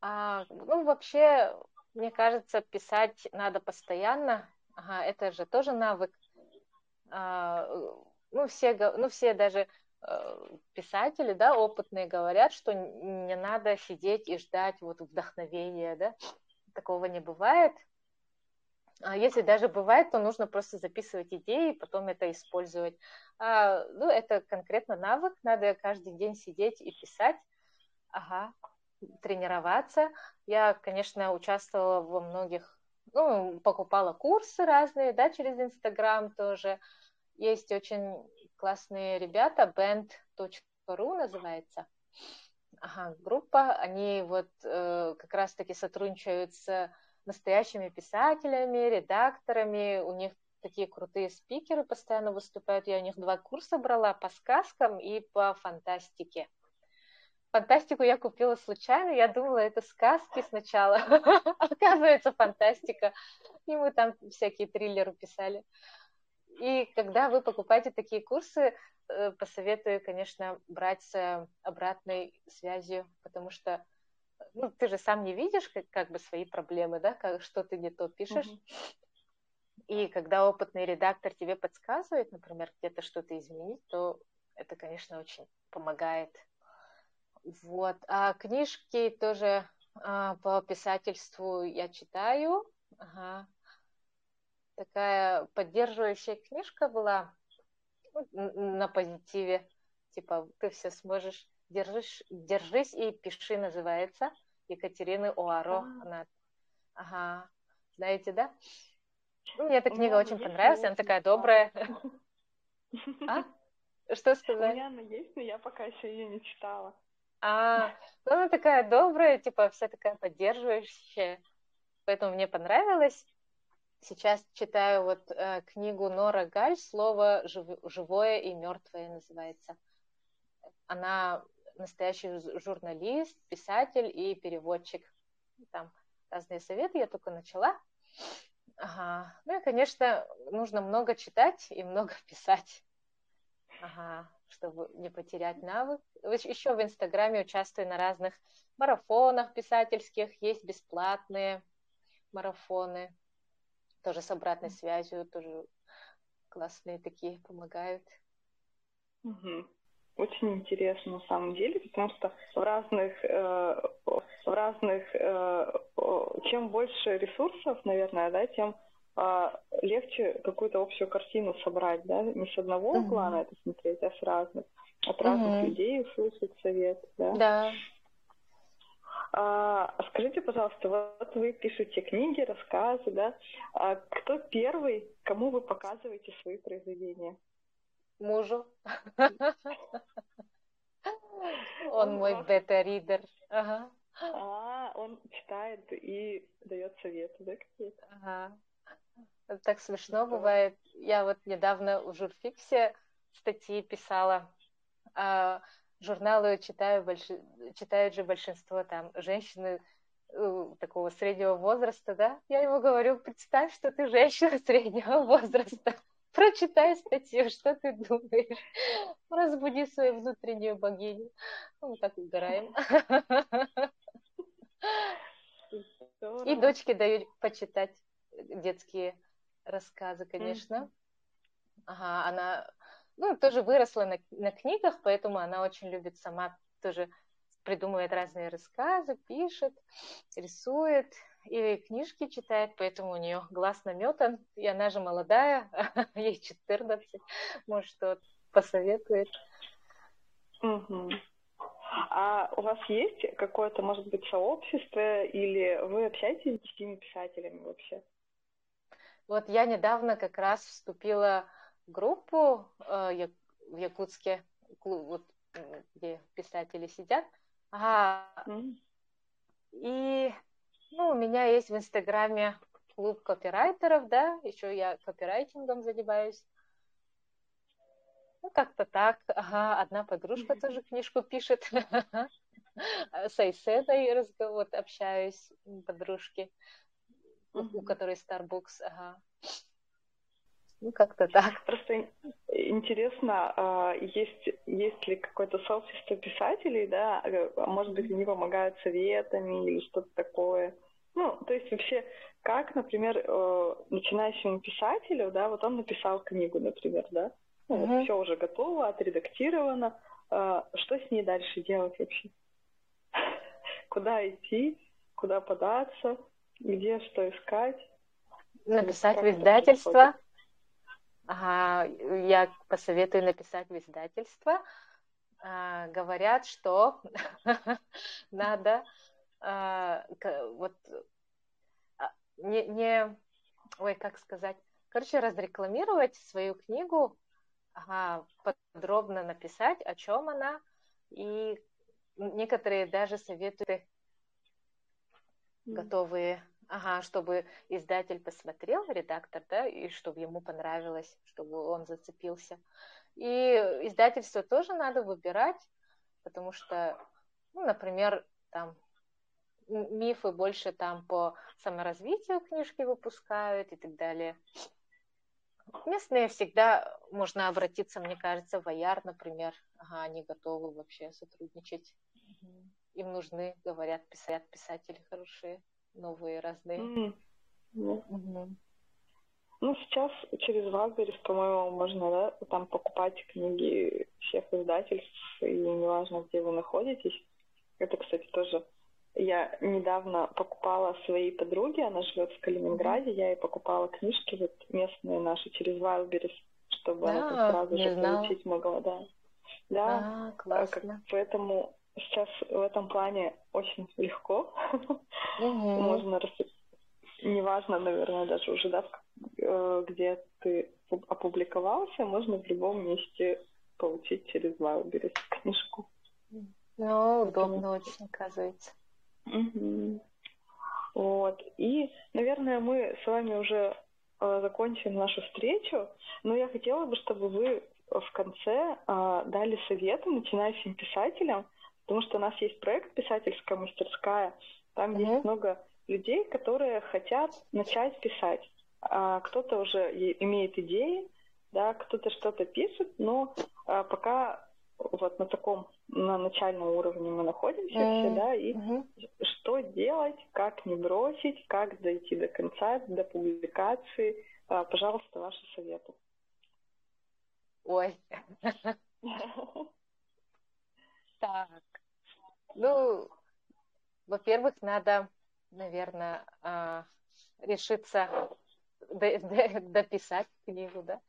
А, 0.00 0.46
ну, 0.50 0.84
вообще, 0.84 1.56
мне 1.94 2.10
кажется, 2.10 2.60
писать 2.60 3.28
надо 3.32 3.60
постоянно. 3.60 4.48
Ага, 4.74 5.04
это 5.04 5.32
же 5.32 5.46
тоже 5.46 5.72
навык. 5.72 6.10
А, 7.10 7.68
ну, 8.32 8.46
все, 8.48 8.74
ну, 8.96 9.08
все 9.08 9.34
даже 9.34 9.68
э, 10.06 10.36
писатели, 10.72 11.34
да, 11.34 11.56
опытные 11.56 12.06
говорят, 12.06 12.52
что 12.52 12.72
не 12.72 13.36
надо 13.36 13.76
сидеть 13.76 14.28
и 14.28 14.38
ждать 14.38 14.80
вот 14.80 15.00
вдохновения, 15.00 15.94
да, 15.96 16.14
такого 16.74 17.04
не 17.04 17.20
бывает. 17.20 17.72
А 19.02 19.16
если 19.16 19.40
даже 19.42 19.68
бывает, 19.68 20.10
то 20.10 20.18
нужно 20.18 20.46
просто 20.46 20.78
записывать 20.78 21.32
идеи 21.32 21.72
и 21.72 21.78
потом 21.78 22.08
это 22.08 22.30
использовать. 22.30 22.96
А, 23.38 23.84
ну, 23.94 24.08
это 24.08 24.40
конкретно 24.42 24.96
навык, 24.96 25.34
надо 25.42 25.74
каждый 25.74 26.12
день 26.14 26.34
сидеть 26.34 26.80
и 26.80 26.92
писать, 26.92 27.36
ага, 28.10 28.52
тренироваться. 29.20 30.10
Я, 30.46 30.74
конечно, 30.74 31.32
участвовала 31.32 32.00
во 32.00 32.20
многих, 32.20 32.78
ну, 33.12 33.58
покупала 33.60 34.12
курсы 34.12 34.64
разные, 34.64 35.12
да, 35.12 35.30
через 35.30 35.58
Инстаграм 35.58 36.30
тоже, 36.32 36.78
есть 37.36 37.72
очень 37.72 38.14
классные 38.56 39.18
ребята, 39.18 39.72
band.ru 39.76 41.16
называется, 41.16 41.86
ага, 42.80 43.16
группа, 43.18 43.72
они 43.72 44.22
вот 44.22 44.48
э, 44.62 45.14
как 45.18 45.34
раз-таки 45.34 45.74
сотрудничают 45.74 46.54
с 46.54 46.90
настоящими 47.26 47.88
писателями, 47.88 48.90
редакторами, 48.90 50.00
у 50.00 50.14
них 50.14 50.32
такие 50.62 50.86
крутые 50.86 51.30
спикеры 51.30 51.84
постоянно 51.84 52.32
выступают. 52.32 52.86
Я 52.86 52.98
у 52.98 53.02
них 53.02 53.16
два 53.16 53.36
курса 53.36 53.78
брала 53.78 54.14
по 54.14 54.28
сказкам 54.28 54.98
и 54.98 55.20
по 55.32 55.54
фантастике. 55.54 56.48
Фантастику 57.50 58.02
я 58.02 58.16
купила 58.16 58.56
случайно, 58.56 59.10
я 59.10 59.28
думала, 59.28 59.58
это 59.58 59.82
сказки 59.82 60.42
сначала. 60.48 60.96
Оказывается, 61.58 62.32
фантастика. 62.32 63.12
И 63.66 63.76
мы 63.76 63.92
там 63.92 64.14
всякие 64.30 64.68
триллеры 64.68 65.12
писали. 65.12 65.62
И 66.60 66.86
когда 66.96 67.28
вы 67.28 67.42
покупаете 67.42 67.90
такие 67.90 68.22
курсы, 68.22 68.74
э, 69.08 69.32
посоветую, 69.32 70.02
конечно, 70.02 70.58
брать 70.68 71.02
с 71.02 71.48
обратной 71.62 72.32
связью, 72.48 73.06
потому 73.22 73.50
что 73.50 73.84
ну, 74.54 74.70
ты 74.70 74.88
же 74.88 74.98
сам 74.98 75.24
не 75.24 75.34
видишь 75.34 75.68
как, 75.68 75.88
как 75.90 76.10
бы 76.10 76.18
свои 76.18 76.44
проблемы, 76.44 77.00
да, 77.00 77.14
как, 77.14 77.42
что 77.42 77.64
ты 77.64 77.76
не 77.78 77.90
то 77.90 78.08
пишешь. 78.08 78.48
И 79.88 80.08
когда 80.08 80.48
опытный 80.48 80.86
редактор 80.86 81.34
тебе 81.34 81.56
подсказывает, 81.56 82.30
например, 82.32 82.72
где-то 82.78 83.02
что-то 83.02 83.36
изменить, 83.38 83.84
то 83.88 84.20
это, 84.54 84.76
конечно, 84.76 85.18
очень 85.18 85.46
помогает. 85.70 86.30
Вот. 87.62 87.96
А 88.06 88.34
книжки 88.34 89.10
тоже 89.20 89.68
а, 89.96 90.36
по 90.36 90.62
писательству 90.62 91.62
я 91.62 91.88
читаю. 91.88 92.64
Ага. 92.98 93.48
Такая 94.76 95.46
поддерживающая 95.54 96.36
книжка 96.36 96.88
была 96.88 97.34
ну, 98.32 98.76
на 98.76 98.88
позитиве. 98.88 99.68
Типа, 100.10 100.48
ты 100.58 100.70
все 100.70 100.90
сможешь, 100.90 101.48
держись, 101.72 102.22
держись 102.30 102.94
и 102.94 103.12
пиши, 103.12 103.56
называется. 103.56 104.30
Екатерины 104.68 105.32
Оаро. 105.36 105.78
А. 105.78 106.02
Она... 106.02 106.26
Ага. 106.94 107.50
Знаете, 107.96 108.32
да? 108.32 108.52
Ну, 109.58 109.64
мне 109.64 109.78
эта 109.78 109.90
книга 109.90 110.16
очень 110.16 110.38
понравилась, 110.38 110.84
она 110.84 110.94
такая 110.94 111.20
добрая. 111.20 111.72
А? 113.26 113.44
Что 114.14 114.34
сказать? 114.34 114.72
У 114.72 114.74
меня 114.74 114.86
она 114.88 115.00
есть, 115.00 115.34
но 115.36 115.42
я 115.42 115.58
пока 115.58 115.84
еще 115.84 116.10
ее 116.10 116.28
не 116.28 116.42
читала. 116.42 116.94
А, 117.40 117.88
ну, 118.24 118.32
она 118.32 118.48
такая 118.48 118.88
добрая, 118.88 119.38
типа 119.38 119.70
вся 119.70 119.88
такая 119.88 120.16
поддерживающая, 120.16 121.42
поэтому 122.04 122.34
мне 122.34 122.46
понравилось. 122.46 123.26
Сейчас 124.00 124.44
читаю 124.52 125.04
вот 125.04 125.30
э, 125.30 125.62
книгу 125.62 126.08
Нора 126.08 126.46
Галь 126.46 126.76
«Слово 126.76 127.42
жив, 127.44 127.66
живое 127.84 128.38
и 128.38 128.52
мертвое» 128.52 129.08
называется. 129.08 129.76
Она 130.86 131.44
настоящий 131.76 132.40
журналист, 132.60 133.36
писатель 133.48 134.10
и 134.12 134.34
переводчик. 134.34 135.02
Там 135.70 135.92
разные 136.30 136.60
советы 136.60 136.98
я 136.98 137.06
только 137.06 137.30
начала. 137.30 137.78
Ага. 138.76 139.40
Ну 139.44 139.60
и, 139.60 139.62
конечно, 139.62 140.26
нужно 140.50 140.80
много 140.80 141.14
читать 141.14 141.66
и 141.70 141.82
много 141.82 142.14
писать. 142.26 142.84
Ага, 143.80 144.30
чтобы 144.48 144.88
не 144.94 145.10
потерять 145.10 145.62
навык. 145.62 146.00
Еще 146.22 146.74
в 146.74 146.82
Инстаграме 146.82 147.40
участвую 147.40 147.88
на 147.88 147.96
разных 147.96 148.34
марафонах 148.76 149.54
писательских. 149.54 150.30
Есть 150.42 150.64
бесплатные 150.64 151.62
марафоны. 152.32 153.14
Тоже 154.02 154.20
с 154.20 154.30
обратной 154.30 154.70
связью, 154.70 155.26
тоже 155.26 155.64
классные 156.48 156.98
такие, 156.98 157.40
помогают. 157.40 158.02
Угу. 159.24 159.68
Очень 160.16 160.54
интересно 160.54 161.12
на 161.12 161.20
самом 161.20 161.54
деле, 161.54 161.80
потому 161.80 162.10
что 162.10 162.32
в 162.54 162.60
разных, 162.60 163.12
э, 163.24 163.82
в 164.06 164.52
разных, 164.52 165.02
э, 165.14 165.72
чем 166.50 166.68
больше 166.68 167.18
ресурсов, 167.18 167.78
наверное, 167.84 168.30
да, 168.30 168.46
тем 168.48 168.74
э, 169.16 169.50
легче 169.80 170.40
какую-то 170.44 170.82
общую 170.82 171.08
картину 171.08 171.54
собрать, 171.64 172.02
да, 172.04 172.22
не 172.22 172.46
с 172.46 172.58
одного 172.58 172.92
угла 172.92 173.30
на 173.30 173.42
это 173.42 173.54
смотреть, 173.62 174.02
а 174.02 174.10
с 174.10 174.22
разных, 174.22 174.64
от 175.06 175.22
разных 175.22 175.64
людей 175.68 176.02
услышать 176.02 176.52
совет, 176.62 177.02
да. 177.16 177.32
Да. 177.36 177.72
А, 179.34 179.94
скажите, 180.08 180.42
пожалуйста, 180.42 180.88
вот 180.88 181.34
вы 181.34 181.52
пишете 181.54 182.02
книги, 182.02 182.42
рассказы, 182.42 183.10
да? 183.10 183.34
А 183.72 183.96
кто 183.96 184.38
первый, 184.38 185.08
кому 185.22 185.50
вы 185.50 185.62
показываете 185.62 186.34
свои 186.42 186.58
произведения? 186.58 187.36
Мужу. 188.18 188.66
Он 191.90 192.16
мой 192.16 192.42
бета-ридер. 192.44 193.20
Ага. 193.48 193.90
А, 194.20 194.92
он 194.94 195.18
читает 195.30 195.92
и 195.92 196.46
дает 196.64 196.96
советы, 197.00 197.34
да, 197.40 197.56
какие-то? 197.56 198.06
Ага. 198.10 198.58
Так 199.64 199.80
смешно 199.80 200.26
бывает. 200.26 200.76
Я 200.94 201.24
вот 201.24 201.38
недавно 201.44 202.00
в 202.02 202.14
журфиксе 202.14 202.94
статьи 203.32 203.82
писала. 203.82 204.50
А, 205.14 205.62
журналы 206.00 206.58
читаю, 206.58 207.02
больш... 207.04 207.26
читают 207.74 208.14
же 208.14 208.24
большинство 208.24 208.84
там 208.84 209.10
женщины 209.14 209.80
э, 210.30 210.66
такого 210.78 211.10
среднего 211.10 211.54
возраста, 211.54 212.14
да? 212.14 212.40
Я 212.48 212.60
ему 212.60 212.80
говорю, 212.80 213.18
представь, 213.18 213.74
что 213.74 213.92
ты 213.92 214.08
женщина 214.08 214.58
среднего 214.58 215.20
возраста 215.24 215.96
прочитай 216.32 216.96
статью, 216.96 217.50
что 217.50 217.74
ты 217.74 217.92
думаешь. 217.92 218.58
Разбуди 219.30 219.86
свою 219.86 220.20
внутреннюю 220.20 220.76
богиню. 220.76 221.30
Ну, 221.80 221.96
так 221.96 222.16
угораем. 222.18 222.74
И 226.46 226.56
дочке 226.56 226.94
даю 226.94 227.26
почитать 227.40 227.96
детские 228.32 229.18
рассказы, 229.64 230.26
конечно. 230.26 230.90
Ага, 231.86 232.28
она 232.28 232.70
ну, 233.16 233.36
тоже 233.36 233.62
выросла 233.62 234.04
на, 234.04 234.18
на 234.30 234.50
книгах, 234.50 235.00
поэтому 235.02 235.38
она 235.38 235.62
очень 235.62 235.90
любит 235.90 236.16
сама 236.16 236.56
тоже 236.80 237.08
придумывает 237.62 238.12
разные 238.12 238.48
рассказы, 238.48 239.16
пишет, 239.28 239.72
рисует 240.36 241.14
и 241.44 241.76
книжки 241.76 242.28
читает, 242.28 242.72
поэтому 242.76 243.12
у 243.12 243.16
нее 243.16 243.46
глаз 243.50 243.84
наметан, 243.84 244.38
и 244.56 244.66
она 244.66 244.90
же 244.90 245.00
молодая, 245.00 245.68
ей 246.14 246.40
14, 246.40 247.08
может, 247.66 247.90
что 247.90 248.18
посоветует. 248.52 249.28
Угу. 250.62 251.10
А 252.10 252.50
у 252.56 252.62
вас 252.62 252.78
есть 252.88 253.36
какое-то, 253.36 253.82
может 253.82 254.06
быть, 254.06 254.24
сообщество, 254.26 255.24
или 255.24 255.78
вы 255.82 256.06
общаетесь 256.06 256.58
с 256.58 256.62
такими 256.62 256.96
писателями 256.96 257.58
вообще? 257.58 258.02
Вот 259.28 259.48
я 259.48 259.66
недавно 259.66 260.16
как 260.16 260.38
раз 260.38 260.64
вступила 260.64 261.46
в 261.86 261.92
группу 261.92 262.66
э, 262.80 263.28
в 263.70 263.76
Якутске, 263.76 264.44
клуб, 264.78 265.04
вот, 265.06 265.26
где 265.94 266.20
писатели 266.34 266.86
сидят. 266.86 267.24
Ага. 267.70 268.26
Mm. 268.46 268.74
И 269.72 270.34
ну, 270.92 271.10
у 271.10 271.14
меня 271.14 271.46
есть 271.46 271.70
в 271.70 271.76
Инстаграме 271.76 272.58
клуб 272.94 273.22
копирайтеров, 273.22 274.08
да, 274.08 274.38
еще 274.42 274.76
я 274.76 274.98
копирайтингом 275.04 275.82
занимаюсь. 275.82 276.44
Ну, 278.42 278.50
как-то 278.50 278.84
так. 278.84 279.18
Ага, 279.28 279.80
одна 279.80 280.04
подружка 280.04 280.56
тоже 280.60 280.82
книжку 280.82 281.22
пишет. 281.22 281.70
С 283.12 283.38
Айседой 283.38 284.12
разговор, 284.12 284.66
общаюсь, 284.72 285.52
подружки, 285.86 286.50
у 287.52 287.82
которой 287.82 288.16
Starbucks, 288.16 288.82
ага. 288.82 289.20
Ну, 290.80 290.90
как-то 290.90 291.28
так. 291.28 291.64
Просто 291.64 292.08
интересно, 292.48 293.54
а, 293.56 293.94
есть, 293.94 294.48
есть 294.66 295.06
ли 295.06 295.14
какое-то 295.14 295.58
сообщество 295.60 296.16
писателей, 296.16 296.88
да, 296.88 297.22
а, 297.56 297.66
может 297.66 297.94
быть, 297.94 298.10
они 298.10 298.24
помогают 298.24 298.76
советами 298.80 299.64
или 299.64 299.80
что-то 299.86 300.08
такое. 300.16 300.74
Ну, 301.14 301.38
то 301.46 301.52
есть 301.54 301.70
вообще, 301.70 302.04
как, 302.42 302.74
например, 302.74 303.18
э, 303.18 303.74
начинающему 303.90 304.60
писателю, 304.60 305.30
да, 305.30 305.48
вот 305.48 305.62
он 305.64 305.76
написал 305.76 306.20
книгу, 306.20 306.58
например, 306.58 307.06
да, 307.10 307.32
ну, 307.68 307.76
mm-hmm. 307.76 307.86
вот 307.86 308.04
все 308.04 308.18
уже 308.18 308.36
готово, 308.36 308.88
отредактировано, 308.88 309.98
а, 310.30 310.66
что 310.74 310.98
с 310.98 311.10
ней 311.10 311.22
дальше 311.22 311.60
делать 311.60 311.98
вообще? 311.98 312.30
Куда 313.88 314.26
идти, 314.28 314.78
куда 315.14 315.40
податься, 315.40 316.16
где 316.60 317.00
что 317.00 317.28
искать? 317.28 317.76
Написать 318.64 319.18
в 319.18 319.28
издательство, 319.28 320.14
Ага, 321.26 321.88
я 322.26 322.50
посоветую 322.68 323.24
написать 323.24 323.68
в 323.68 323.78
издательство. 323.78 324.60
А, 325.40 325.88
говорят, 325.88 326.46
что 326.46 327.00
надо 328.30 328.84
а, 329.42 330.06
вот 330.54 330.76
а, 331.98 332.12
не, 332.38 332.66
не, 332.66 333.16
ой, 333.78 333.94
как 333.94 334.18
сказать, 334.18 334.56
короче, 334.88 335.20
разрекламировать 335.20 336.16
свою 336.16 336.54
книгу, 336.54 337.18
ага, 337.72 338.26
подробно 338.72 339.22
написать, 339.22 339.80
о 339.82 339.94
чем 339.94 340.28
она, 340.28 340.60
и 341.10 341.58
некоторые 342.16 342.86
даже 342.86 343.18
советуют 343.18 343.82
готовые 345.66 346.42
Ага, 346.74 347.02
чтобы 347.02 347.44
издатель 347.68 348.18
посмотрел, 348.18 348.82
редактор, 348.88 349.44
да, 349.50 349.66
и 349.66 349.90
чтобы 349.90 350.20
ему 350.20 350.40
понравилось, 350.40 351.18
чтобы 351.24 351.58
он 351.68 351.84
зацепился. 351.84 352.58
И 353.14 353.28
издательство 353.82 354.42
тоже 354.42 354.72
надо 354.72 355.02
выбирать, 355.02 355.60
потому 356.22 356.50
что, 356.50 356.98
ну, 357.52 357.66
например, 357.66 358.24
там 358.48 358.74
мифы 359.68 360.32
больше 360.32 360.72
там 360.72 361.04
по 361.06 361.34
саморазвитию 361.58 362.40
книжки 362.40 362.82
выпускают 362.82 363.72
и 363.72 363.76
так 363.76 363.94
далее. 363.96 364.36
Местные 365.86 366.28
всегда 366.28 366.98
можно 367.10 367.48
обратиться, 367.48 368.00
мне 368.00 368.16
кажется, 368.16 368.60
в 368.60 368.68
Аяр, 368.68 369.00
например. 369.04 369.54
Ага, 369.78 370.02
они 370.02 370.22
готовы 370.22 370.72
вообще 370.72 371.12
сотрудничать. 371.12 371.94
Им 372.94 373.12
нужны, 373.12 373.54
говорят, 373.64 374.06
писать 374.08 374.48
писатели 374.50 375.00
хорошие 375.08 375.62
новые 375.94 376.40
разные. 376.40 376.78
Mm. 376.78 377.14
Mm-hmm. 377.74 378.54
Ну, 379.62 379.76
сейчас 379.76 380.10
через 380.40 380.64
Wildberries, 380.64 381.18
по-моему, 381.22 381.70
можно, 381.70 382.10
да, 382.10 382.30
там 382.46 382.66
покупать 382.66 383.14
книги 383.28 384.08
всех 384.18 384.44
издательств, 384.52 385.40
и 385.40 385.54
неважно, 385.54 386.26
где 386.28 386.42
вы 386.42 386.52
находитесь. 386.52 387.14
Это, 387.78 387.96
кстати, 387.96 388.26
тоже 388.32 388.66
я 389.14 389.56
недавно 389.60 390.28
покупала 390.28 390.96
своей 391.04 391.32
подруге, 391.32 391.84
она 391.84 392.02
живет 392.02 392.32
в 392.32 392.40
Калининграде, 392.40 393.10
я 393.12 393.28
ей 393.30 393.36
покупала 393.36 393.88
книжки 393.88 394.36
вот 394.36 394.52
местные 394.70 395.20
наши 395.20 395.50
через 395.50 395.80
Wildberries, 395.80 396.32
чтобы 396.68 397.06
да, 397.06 397.28
она 397.28 397.50
сразу 397.50 397.76
же 397.76 397.94
знала. 397.94 398.16
получить 398.16 398.44
могла, 398.44 398.80
да. 398.80 399.00
Да, 399.68 399.86
а, 399.86 400.28
э, 400.28 400.32
классно. 400.36 401.02
Поэтому 401.10 401.74
сейчас 401.96 402.28
в 402.48 402.60
этом 402.60 402.88
плане 402.88 403.34
очень 403.52 403.88
легко. 403.96 404.54
Можно 405.40 406.20
неважно, 407.22 407.78
наверное, 407.78 408.26
даже 408.26 408.50
уже, 408.50 408.68
да, 408.68 408.84
э, 409.38 409.84
где 409.88 410.22
ты 410.40 410.70
опубликовался, 411.08 412.04
можно 412.04 412.38
в 412.38 412.46
любом 412.46 412.84
месте 412.84 413.40
получить 413.78 414.26
через 414.26 414.58
Wildberries 414.58 415.14
книжку. 415.30 415.88
Ну, 416.76 417.22
удобно 417.22 417.72
очень, 417.72 418.06
оказывается. 418.06 418.72
Угу. 419.26 420.00
Вот. 420.94 421.42
И, 421.58 421.90
наверное, 422.12 422.60
мы 422.60 422.96
с 423.02 423.06
вами 423.06 423.34
уже 423.34 423.74
э, 424.20 424.40
закончим 424.42 424.94
нашу 424.94 425.22
встречу, 425.22 425.88
но 426.22 426.36
я 426.36 426.48
хотела 426.48 426.84
бы, 426.84 426.96
чтобы 426.96 427.28
вы 427.28 427.62
в 427.88 428.12
конце 428.12 428.76
э, 428.86 429.22
дали 429.26 429.58
советы 429.68 430.10
начинающим 430.10 430.74
писателям, 430.74 431.46
потому 431.86 432.02
что 432.02 432.18
у 432.18 432.20
нас 432.20 432.34
есть 432.40 432.60
проект 432.60 432.92
«Писательская 432.94 433.58
мастерская», 433.58 434.34
там 434.74 434.94
угу. 434.94 435.00
есть 435.02 435.24
много 435.24 435.58
людей, 435.88 436.24
которые 436.24 436.80
хотят 436.80 437.30
начать 437.52 437.98
писать. 438.00 438.48
А 438.80 439.20
кто-то 439.20 439.60
уже 439.60 439.90
имеет 440.20 440.58
идеи, 440.58 441.08
да, 441.52 441.74
кто-то 441.74 442.10
что-то 442.10 442.44
пишет, 442.44 442.88
но 442.98 443.34
а, 443.66 443.84
пока 443.84 444.44
вот 444.92 445.18
на 445.18 445.26
таком 445.26 445.68
на 445.88 446.18
начальном 446.18 446.68
уровне 446.68 447.10
мы 447.10 447.22
находимся 447.22 447.78
mm-hmm. 447.78 448.00
все, 448.00 448.14
да, 448.14 448.34
и 448.34 448.54
mm-hmm. 448.54 449.08
что 449.22 449.60
делать, 449.60 450.18
как 450.32 450.64
не 450.66 450.74
бросить, 450.74 451.46
как 451.46 451.80
дойти 451.80 452.16
до 452.16 452.28
конца, 452.28 452.80
до 452.88 453.04
публикации. 453.04 454.16
А, 454.48 454.64
пожалуйста, 454.64 455.20
ваши 455.20 455.44
советы. 455.54 455.92
Ой. 457.64 457.96
Так. 461.20 461.62
Ну, 462.56 463.08
во-первых, 464.08 464.54
надо 464.60 465.08
наверное, 465.52 466.24
а, 466.42 466.84
решиться 467.40 468.08
дописать 468.88 470.26
книгу, 470.44 470.82
да. 470.82 471.00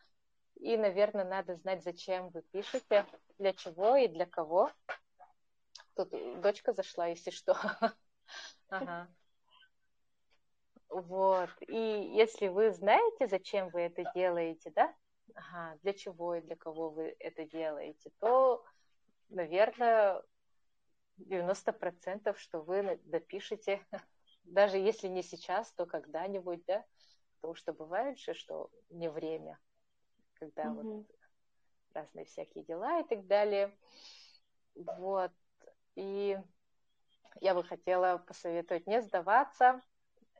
И, 0.63 0.77
наверное, 0.77 1.25
надо 1.25 1.57
знать, 1.57 1.83
зачем 1.83 2.29
вы 2.29 2.41
пишете, 2.41 3.05
для 3.37 3.51
чего 3.51 3.97
и 3.97 4.07
для 4.07 4.25
кого. 4.25 4.71
Тут 5.93 6.09
дочка 6.41 6.71
зашла, 6.71 7.07
если 7.07 7.31
что. 7.31 7.57
Ага. 8.69 9.09
Вот. 10.87 11.49
И 11.67 11.75
если 12.15 12.47
вы 12.47 12.71
знаете, 12.71 13.27
зачем 13.27 13.69
вы 13.71 13.81
это 13.81 14.09
делаете, 14.15 14.71
да, 14.73 14.95
ага, 15.35 15.77
для 15.81 15.91
чего 15.93 16.35
и 16.35 16.41
для 16.41 16.55
кого 16.55 16.91
вы 16.91 17.13
это 17.19 17.43
делаете, 17.43 18.11
то, 18.19 18.63
наверное, 19.27 20.23
90% 21.17 22.39
что 22.39 22.61
вы 22.61 23.01
допишете 23.03 23.85
даже 24.45 24.77
если 24.77 25.09
не 25.09 25.23
сейчас, 25.23 25.73
то 25.73 25.85
когда-нибудь, 25.85 26.63
да, 26.65 26.85
потому 27.35 27.55
что 27.55 27.73
бывает 27.73 28.17
же, 28.17 28.33
что 28.33 28.69
не 28.89 29.09
время, 29.09 29.59
когда 30.43 30.63
mm-hmm. 30.63 30.83
вот 30.83 31.05
разные 31.93 32.25
всякие 32.25 32.63
дела 32.63 32.99
и 32.99 33.03
так 33.03 33.25
далее. 33.27 33.75
Вот. 34.75 35.31
И 35.95 36.37
я 37.41 37.53
бы 37.53 37.63
хотела 37.63 38.17
посоветовать 38.17 38.87
не 38.87 39.01
сдаваться. 39.01 39.81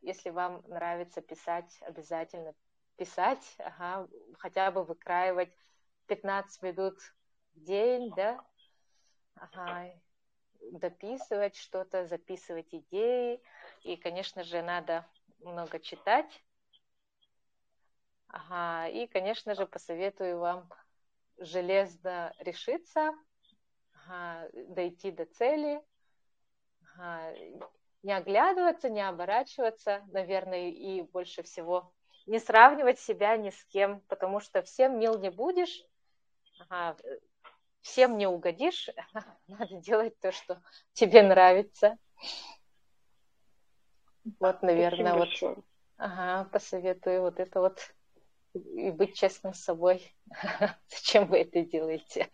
Если 0.02 0.30
вам 0.32 0.64
нравится 0.68 1.22
писать, 1.22 1.78
обязательно 1.82 2.54
писать, 2.98 3.56
ага, 3.60 4.08
хотя 4.38 4.72
бы 4.72 4.84
выкраивать 4.84 5.56
15 6.08 6.62
минут 6.62 7.00
в 7.54 7.62
день, 7.62 8.12
да, 8.16 8.44
ага, 9.36 9.90
дописывать 10.72 11.56
что-то, 11.56 12.06
записывать 12.06 12.74
идеи. 12.74 13.42
И, 13.84 13.96
конечно 13.96 14.44
же, 14.44 14.62
надо 14.62 15.08
много 15.40 15.80
читать. 15.80 16.43
Ага, 18.34 18.88
и, 18.90 19.06
конечно 19.06 19.54
же, 19.54 19.68
посоветую 19.68 20.40
вам 20.40 20.68
железно 21.38 22.34
решиться, 22.40 23.12
ага, 23.94 24.50
дойти 24.70 25.12
до 25.12 25.26
цели, 25.26 25.80
ага, 26.98 27.32
не 28.02 28.12
оглядываться, 28.12 28.90
не 28.90 29.08
оборачиваться, 29.08 30.04
наверное, 30.08 30.70
и 30.70 31.04
больше 31.04 31.44
всего 31.44 31.94
не 32.26 32.40
сравнивать 32.40 33.00
себя 33.00 33.38
ни 33.38 33.52
с 33.52 33.66
кем, 33.66 34.02
потому 34.08 34.40
что 34.40 34.64
всем 34.64 34.98
мил 34.98 35.20
не 35.20 35.30
будешь, 35.30 35.84
ага, 36.68 36.98
всем 37.82 38.18
не 38.18 38.26
угодишь, 38.26 38.90
надо 39.48 39.76
делать 39.78 40.20
то, 40.22 40.32
что 40.32 40.60
тебе 40.94 41.22
нравится. 41.22 42.00
Вот, 44.40 44.64
наверное, 44.64 45.14
вот. 45.14 45.30
ага, 45.98 46.50
посоветую 46.50 47.22
вот 47.22 47.40
это 47.40 47.60
вот 47.60 47.94
и 48.54 48.92
быть 48.92 49.16
честным 49.16 49.54
с 49.54 49.64
собой. 49.64 50.02
Зачем 50.88 51.26
вы 51.28 51.40
это 51.40 51.62
делаете? 51.64 52.28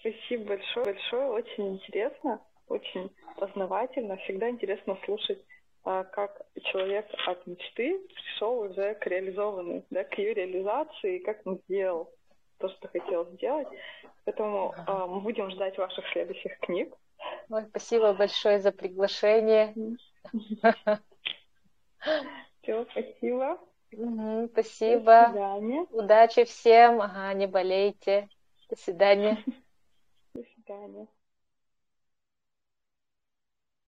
Спасибо 0.00 0.44
большое, 0.44 0.84
большое, 0.84 1.30
очень 1.30 1.74
интересно, 1.74 2.40
очень 2.68 3.10
познавательно. 3.36 4.16
Всегда 4.18 4.48
интересно 4.48 4.96
слушать, 5.04 5.42
а, 5.84 6.04
как 6.04 6.42
человек 6.62 7.06
от 7.26 7.46
мечты 7.46 7.98
пришел 8.08 8.60
уже 8.60 8.94
к 8.94 9.06
реализованной, 9.06 9.84
да, 9.90 10.04
к 10.04 10.18
ее 10.18 10.34
реализации, 10.34 11.18
как 11.18 11.44
он 11.44 11.60
сделал 11.68 12.12
то, 12.58 12.68
что 12.68 12.88
хотел 12.88 13.26
сделать. 13.32 13.68
Поэтому 14.24 14.74
э, 14.74 15.06
мы 15.06 15.20
будем 15.20 15.50
ждать 15.50 15.76
ваших 15.78 16.04
следующих 16.12 16.58
книг. 16.60 16.94
Ой, 17.50 17.66
спасибо 17.66 18.12
большое 18.14 18.60
за 18.60 18.72
приглашение. 18.72 19.74
Все, 22.62 22.86
спасибо. 22.90 23.60
Угу, 23.92 24.48
спасибо. 24.52 25.04
До 25.04 25.26
свидания. 25.28 25.86
Удачи 25.90 26.44
всем. 26.44 27.00
Ага, 27.00 27.32
не 27.34 27.46
болейте. 27.46 28.28
До 28.68 28.76
свидания. 28.76 29.42
До 30.34 30.42
свидания. 30.54 31.06